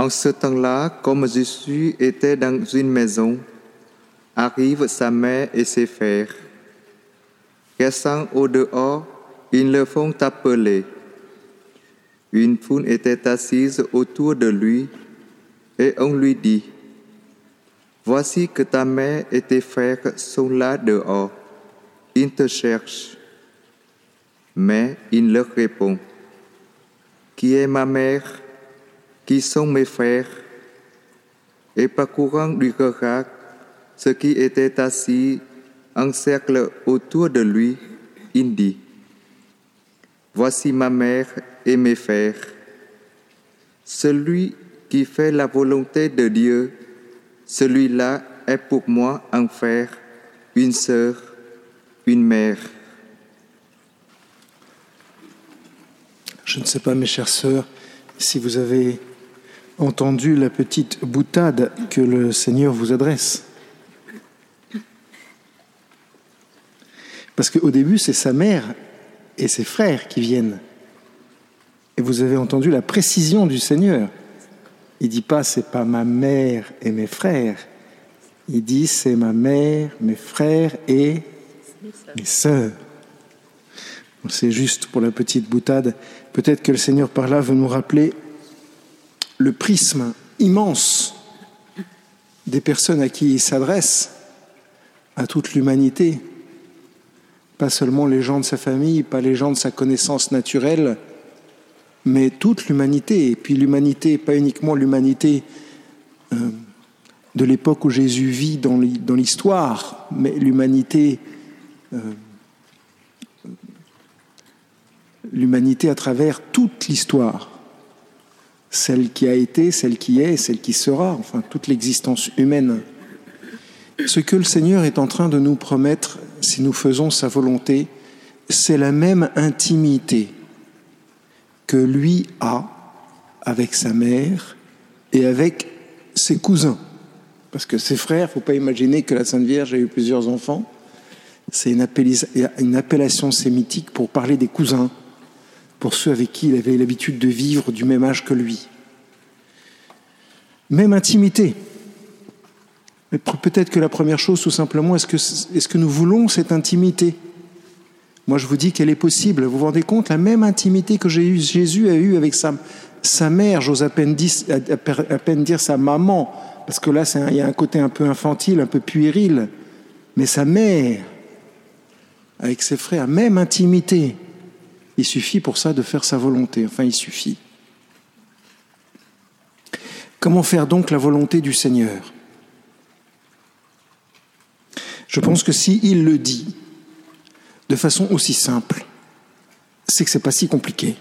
[0.00, 3.38] En ce temps-là, comme Jésus était dans une maison,
[4.34, 6.34] arrivent sa mère et ses frères.
[7.78, 9.06] Restant au dehors,
[9.52, 10.86] ils le font appeler.
[12.32, 14.88] Une foule était assise autour de lui
[15.78, 16.64] et on lui dit,
[18.02, 21.30] Voici que ta mère et tes frères sont là dehors.
[22.14, 23.18] Ils te cherchent.
[24.56, 25.98] Mais il leur répond,
[27.36, 28.40] Qui est ma mère?
[29.30, 30.26] Qui sont mes frères
[31.76, 33.26] Et parcourant du regard
[33.96, 35.38] ceux qui étaient assis
[35.94, 37.76] en cercle autour de lui,
[38.34, 38.76] il dit,
[40.34, 41.28] Voici ma mère
[41.64, 42.44] et mes frères.
[43.84, 44.56] Celui
[44.88, 46.72] qui fait la volonté de Dieu,
[47.46, 49.96] celui-là est pour moi un frère,
[50.56, 51.14] une sœur,
[52.04, 52.58] une mère.
[56.44, 57.68] Je ne sais pas, mes chères sœurs,
[58.18, 58.98] si vous avez
[59.80, 63.44] entendu la petite boutade que le Seigneur vous adresse.
[67.34, 68.74] Parce qu'au début, c'est sa mère
[69.38, 70.60] et ses frères qui viennent.
[71.96, 74.10] Et vous avez entendu la précision du Seigneur.
[75.00, 77.56] Il dit pas c'est pas ma mère et mes frères.
[78.48, 81.22] Il dit c'est ma mère, mes frères et
[82.16, 82.72] mes sœurs.
[84.28, 85.94] C'est juste pour la petite boutade.
[86.34, 88.12] Peut-être que le Seigneur par là veut nous rappeler
[89.40, 91.14] le prisme immense
[92.46, 94.10] des personnes à qui il s'adresse,
[95.16, 96.20] à toute l'humanité,
[97.56, 100.98] pas seulement les gens de sa famille, pas les gens de sa connaissance naturelle,
[102.04, 103.30] mais toute l'humanité.
[103.30, 105.42] Et puis l'humanité, pas uniquement l'humanité
[106.34, 106.50] euh,
[107.34, 108.78] de l'époque où Jésus vit dans
[109.14, 111.18] l'histoire, mais l'humanité
[111.94, 111.98] euh,
[115.32, 117.59] l'humanité à travers toute l'histoire,
[118.70, 122.80] celle qui a été, celle qui est, celle qui sera, enfin toute l'existence humaine.
[124.06, 127.88] Ce que le Seigneur est en train de nous promettre, si nous faisons sa volonté,
[128.48, 130.32] c'est la même intimité
[131.66, 132.68] que lui a
[133.42, 134.56] avec sa mère
[135.12, 135.68] et avec
[136.14, 136.78] ses cousins.
[137.50, 139.88] Parce que ses frères, il ne faut pas imaginer que la Sainte Vierge a eu
[139.88, 140.70] plusieurs enfants.
[141.50, 144.90] C'est une appellation sémitique pour parler des cousins
[145.80, 148.68] pour ceux avec qui il avait l'habitude de vivre du même âge que lui.
[150.68, 151.54] Même intimité.
[153.10, 156.52] Mais peut-être que la première chose, tout simplement, est-ce que, est que nous voulons cette
[156.52, 157.16] intimité?
[158.28, 159.44] Moi, je vous dis qu'elle est possible.
[159.44, 162.54] Vous vous rendez compte La même intimité que Jésus a eue avec sa,
[163.02, 164.16] sa mère, j'ose à peine,
[164.48, 166.32] à peine dire sa maman,
[166.66, 169.48] parce que là, il y a un côté un peu infantile, un peu puéril,
[170.16, 171.00] mais sa mère,
[172.38, 174.14] avec ses frères, même intimité.
[175.00, 176.66] Il suffit pour ça de faire sa volonté.
[176.66, 177.38] Enfin, il suffit.
[180.18, 182.12] Comment faire donc la volonté du Seigneur?
[185.08, 186.54] Je pense que s'il il le dit
[187.70, 188.84] de façon aussi simple,
[189.88, 190.96] c'est que c'est pas si compliqué.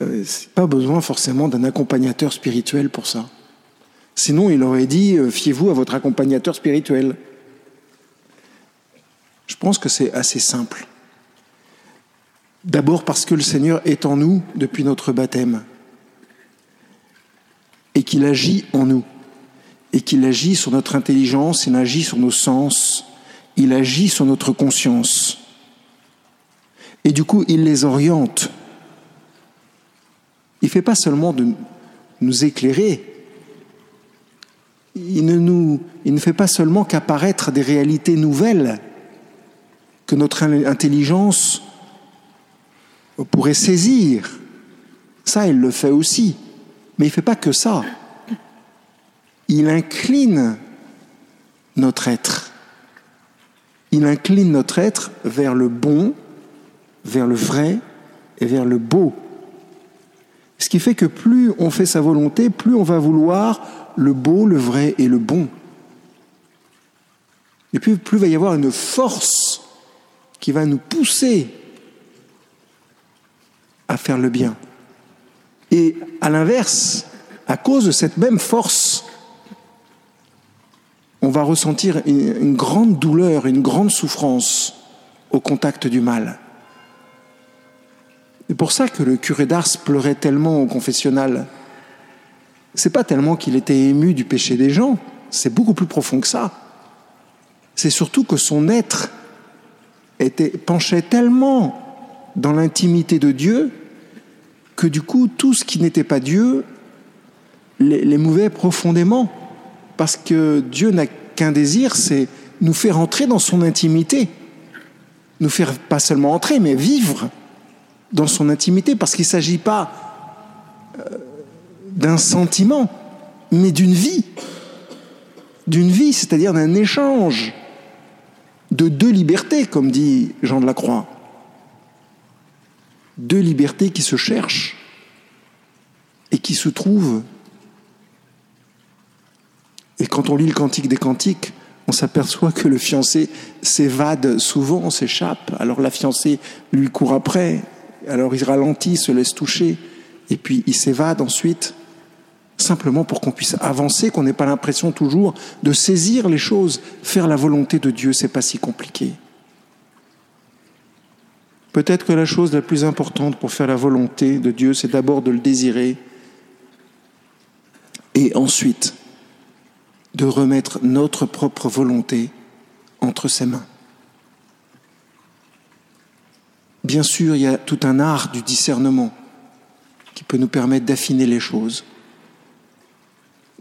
[0.00, 0.24] Euh,
[0.54, 3.28] pas besoin forcément d'un accompagnateur spirituel pour ça.
[4.14, 7.14] Sinon, il aurait dit euh, fiez-vous à votre accompagnateur spirituel.
[9.46, 10.86] Je pense que c'est assez simple.
[12.64, 15.64] D'abord parce que le Seigneur est en nous depuis notre baptême
[17.94, 19.04] et qu'il agit en nous
[19.92, 23.06] et qu'il agit sur notre intelligence, il agit sur nos sens,
[23.56, 25.38] il agit sur notre conscience.
[27.04, 28.50] Et du coup, il les oriente.
[30.60, 31.46] Il ne fait pas seulement de
[32.20, 33.04] nous éclairer,
[34.96, 38.80] il ne, il ne fait pas seulement qu'apparaître des réalités nouvelles
[40.06, 41.62] que notre intelligence
[43.24, 44.38] pourrait saisir.
[45.24, 46.36] Ça, il le fait aussi.
[46.98, 47.82] Mais il ne fait pas que ça.
[49.48, 50.56] Il incline
[51.76, 52.52] notre être.
[53.90, 56.14] Il incline notre être vers le bon,
[57.04, 57.78] vers le vrai
[58.38, 59.14] et vers le beau.
[60.58, 63.66] Ce qui fait que plus on fait sa volonté, plus on va vouloir
[63.96, 65.48] le beau, le vrai et le bon.
[67.72, 69.62] Et puis plus il va y avoir une force
[70.40, 71.48] qui va nous pousser
[73.88, 74.56] à faire le bien.
[75.70, 77.06] Et à l'inverse,
[77.46, 79.04] à cause de cette même force,
[81.20, 84.74] on va ressentir une, grande douleur, une grande souffrance
[85.30, 86.38] au contact du mal.
[88.48, 91.46] C'est pour ça que le curé d'Ars pleurait tellement au confessionnal.
[92.74, 94.96] C'est pas tellement qu'il était ému du péché des gens,
[95.30, 96.52] c'est beaucoup plus profond que ça.
[97.74, 99.10] C'est surtout que son être
[100.18, 101.87] était, penchait tellement
[102.38, 103.70] dans l'intimité de Dieu
[104.76, 106.64] que du coup, tout ce qui n'était pas Dieu
[107.80, 109.30] les, mouvait profondément.
[109.96, 112.28] Parce que Dieu n'a qu'un désir, c'est
[112.60, 114.28] nous faire entrer dans son intimité.
[115.40, 117.28] Nous faire pas seulement entrer, mais vivre
[118.12, 119.92] dans son intimité, parce qu'il ne s'agit pas
[120.98, 121.18] euh,
[121.90, 122.90] d'un sentiment,
[123.50, 124.24] mais d'une vie.
[125.66, 127.52] D'une vie, c'est-à-dire d'un échange
[128.70, 131.06] de deux libertés, comme dit Jean de la Croix.
[133.18, 134.76] Deux libertés qui se cherchent
[136.30, 137.22] et qui se trouvent.
[139.98, 141.52] Et quand on lit le Cantique des Cantiques,
[141.88, 143.28] on s'aperçoit que le fiancé
[143.62, 145.54] s'évade souvent, s'échappe.
[145.58, 146.38] Alors la fiancée
[146.72, 147.62] lui court après,
[148.06, 149.78] alors il ralentit, se laisse toucher,
[150.30, 151.74] et puis il s'évade ensuite,
[152.58, 156.80] simplement pour qu'on puisse avancer, qu'on n'ait pas l'impression toujours de saisir les choses.
[157.02, 159.12] Faire la volonté de Dieu, c'est pas si compliqué.
[161.78, 165.22] Peut-être que la chose la plus importante pour faire la volonté de Dieu, c'est d'abord
[165.22, 165.96] de le désirer,
[168.16, 168.94] et ensuite
[170.16, 172.30] de remettre notre propre volonté
[173.00, 173.64] entre ses mains.
[176.82, 179.14] Bien sûr, il y a tout un art du discernement
[180.16, 181.84] qui peut nous permettre d'affiner les choses.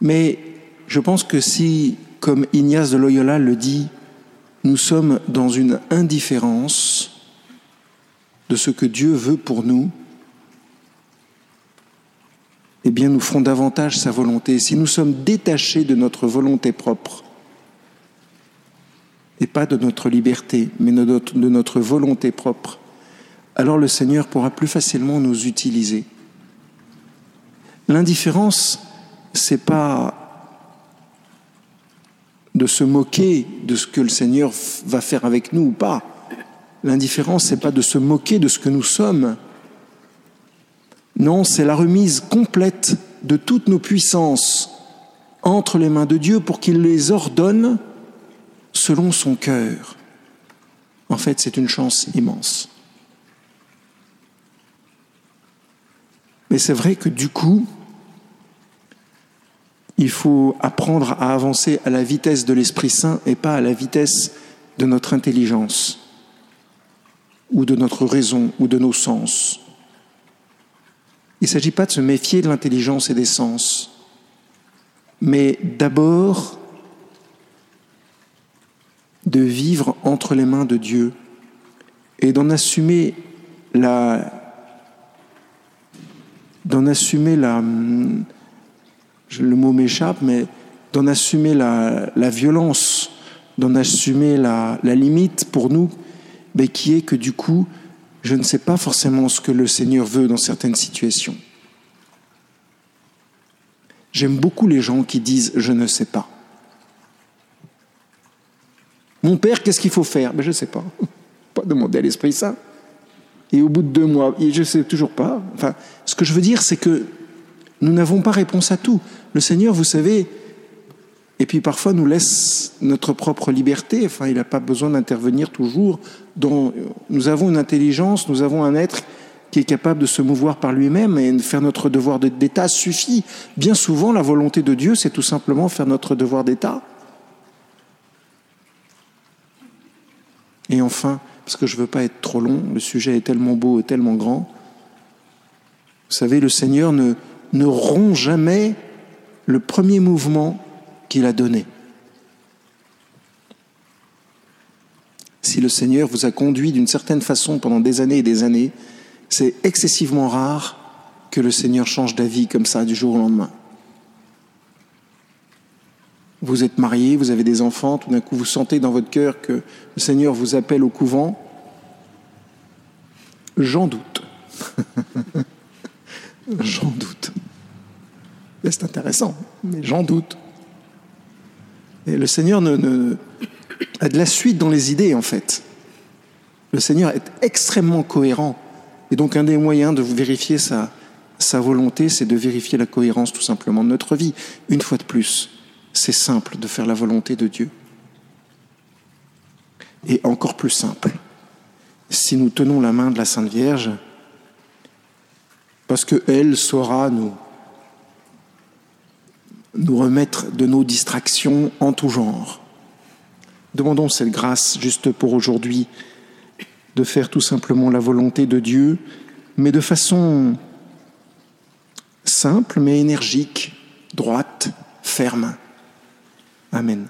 [0.00, 0.38] Mais
[0.86, 3.88] je pense que si, comme Ignace de Loyola le dit,
[4.64, 7.17] nous sommes dans une indifférence
[8.48, 9.90] de ce que Dieu veut pour nous,
[12.84, 14.58] eh bien nous ferons davantage sa volonté.
[14.58, 17.24] Si nous sommes détachés de notre volonté propre,
[19.40, 22.80] et pas de notre liberté, mais de notre volonté propre,
[23.54, 26.04] alors le Seigneur pourra plus facilement nous utiliser.
[27.88, 28.80] L'indifférence,
[29.32, 30.14] c'est pas
[32.54, 34.52] de se moquer de ce que le Seigneur
[34.86, 36.02] va faire avec nous ou pas.
[36.84, 39.36] L'indifférence, c'est pas de se moquer de ce que nous sommes,
[41.18, 44.70] non, c'est la remise complète de toutes nos puissances
[45.42, 47.78] entre les mains de Dieu pour qu'il les ordonne
[48.72, 49.96] selon son cœur.
[51.08, 52.68] En fait, c'est une chance immense.
[56.50, 57.66] Mais c'est vrai que du coup,
[59.96, 63.72] il faut apprendre à avancer à la vitesse de l'Esprit Saint et pas à la
[63.72, 64.32] vitesse
[64.78, 66.07] de notre intelligence
[67.52, 69.60] ou de notre raison ou de nos sens.
[71.40, 73.90] Il ne s'agit pas de se méfier de l'intelligence et des sens,
[75.20, 76.58] mais d'abord
[79.26, 81.12] de vivre entre les mains de Dieu
[82.18, 83.14] et d'en assumer
[83.74, 84.32] la
[86.64, 87.62] d'en assumer la
[90.22, 90.46] mais
[91.54, 93.10] la, violence
[93.58, 95.90] d'en assumer la, limite pour nous
[96.58, 97.66] mais qui est que du coup
[98.22, 101.36] je ne sais pas forcément ce que le Seigneur veut dans certaines situations.
[104.12, 106.28] J'aime beaucoup les gens qui disent je ne sais pas.
[109.22, 110.34] Mon père, qu'est-ce qu'il faut faire?
[110.34, 110.84] Ben, Je ne sais pas.
[111.54, 112.56] Pas demander à l'Esprit Saint.
[113.52, 115.40] Et au bout de deux mois, je ne sais toujours pas.
[115.54, 115.74] Enfin,
[116.04, 117.06] ce que je veux dire, c'est que
[117.80, 119.00] nous n'avons pas réponse à tout.
[119.32, 120.26] Le Seigneur, vous savez,
[121.38, 124.04] et puis parfois nous laisse notre propre liberté.
[124.04, 126.00] Enfin, il n'a pas besoin d'intervenir toujours.
[126.40, 129.02] Nous avons une intelligence, nous avons un être
[129.50, 133.24] qui est capable de se mouvoir par lui-même et de faire notre devoir d'État suffit.
[133.56, 136.82] Bien souvent, la volonté de Dieu, c'est tout simplement faire notre devoir d'État.
[140.70, 143.54] Et enfin, parce que je ne veux pas être trop long, le sujet est tellement
[143.54, 144.52] beau et tellement grand,
[146.08, 147.14] vous savez, le Seigneur ne,
[147.52, 148.74] ne rompt jamais
[149.46, 150.62] le premier mouvement
[151.08, 151.66] qu'il a donné.
[155.48, 158.70] Si le Seigneur vous a conduit d'une certaine façon pendant des années et des années,
[159.30, 160.76] c'est excessivement rare
[161.30, 163.48] que le Seigneur change d'avis comme ça du jour au lendemain.
[166.42, 169.40] Vous êtes marié, vous avez des enfants, tout d'un coup vous sentez dans votre cœur
[169.40, 169.62] que le
[169.96, 171.42] Seigneur vous appelle au couvent.
[173.56, 174.22] J'en doute.
[176.60, 177.32] j'en doute.
[178.64, 180.36] C'est intéressant, mais j'en doute.
[182.06, 183.16] Et le Seigneur ne, ne,
[184.00, 185.62] a de la suite dans les idées, en fait.
[186.72, 188.58] Le Seigneur est extrêmement cohérent.
[189.10, 190.90] Et donc, un des moyens de vérifier sa,
[191.38, 194.34] sa volonté, c'est de vérifier la cohérence, tout simplement, de notre vie.
[194.68, 195.50] Une fois de plus,
[195.92, 197.70] c'est simple de faire la volonté de Dieu.
[200.06, 201.10] Et encore plus simple,
[202.10, 203.90] si nous tenons la main de la Sainte Vierge,
[205.86, 207.32] parce qu'elle saura nous
[209.74, 212.60] nous remettre de nos distractions en tout genre.
[213.74, 215.86] Demandons cette grâce juste pour aujourd'hui
[216.96, 218.98] de faire tout simplement la volonté de Dieu,
[219.56, 220.56] mais de façon
[222.24, 223.74] simple mais énergique,
[224.14, 224.70] droite,
[225.02, 225.54] ferme.
[226.72, 227.08] Amen.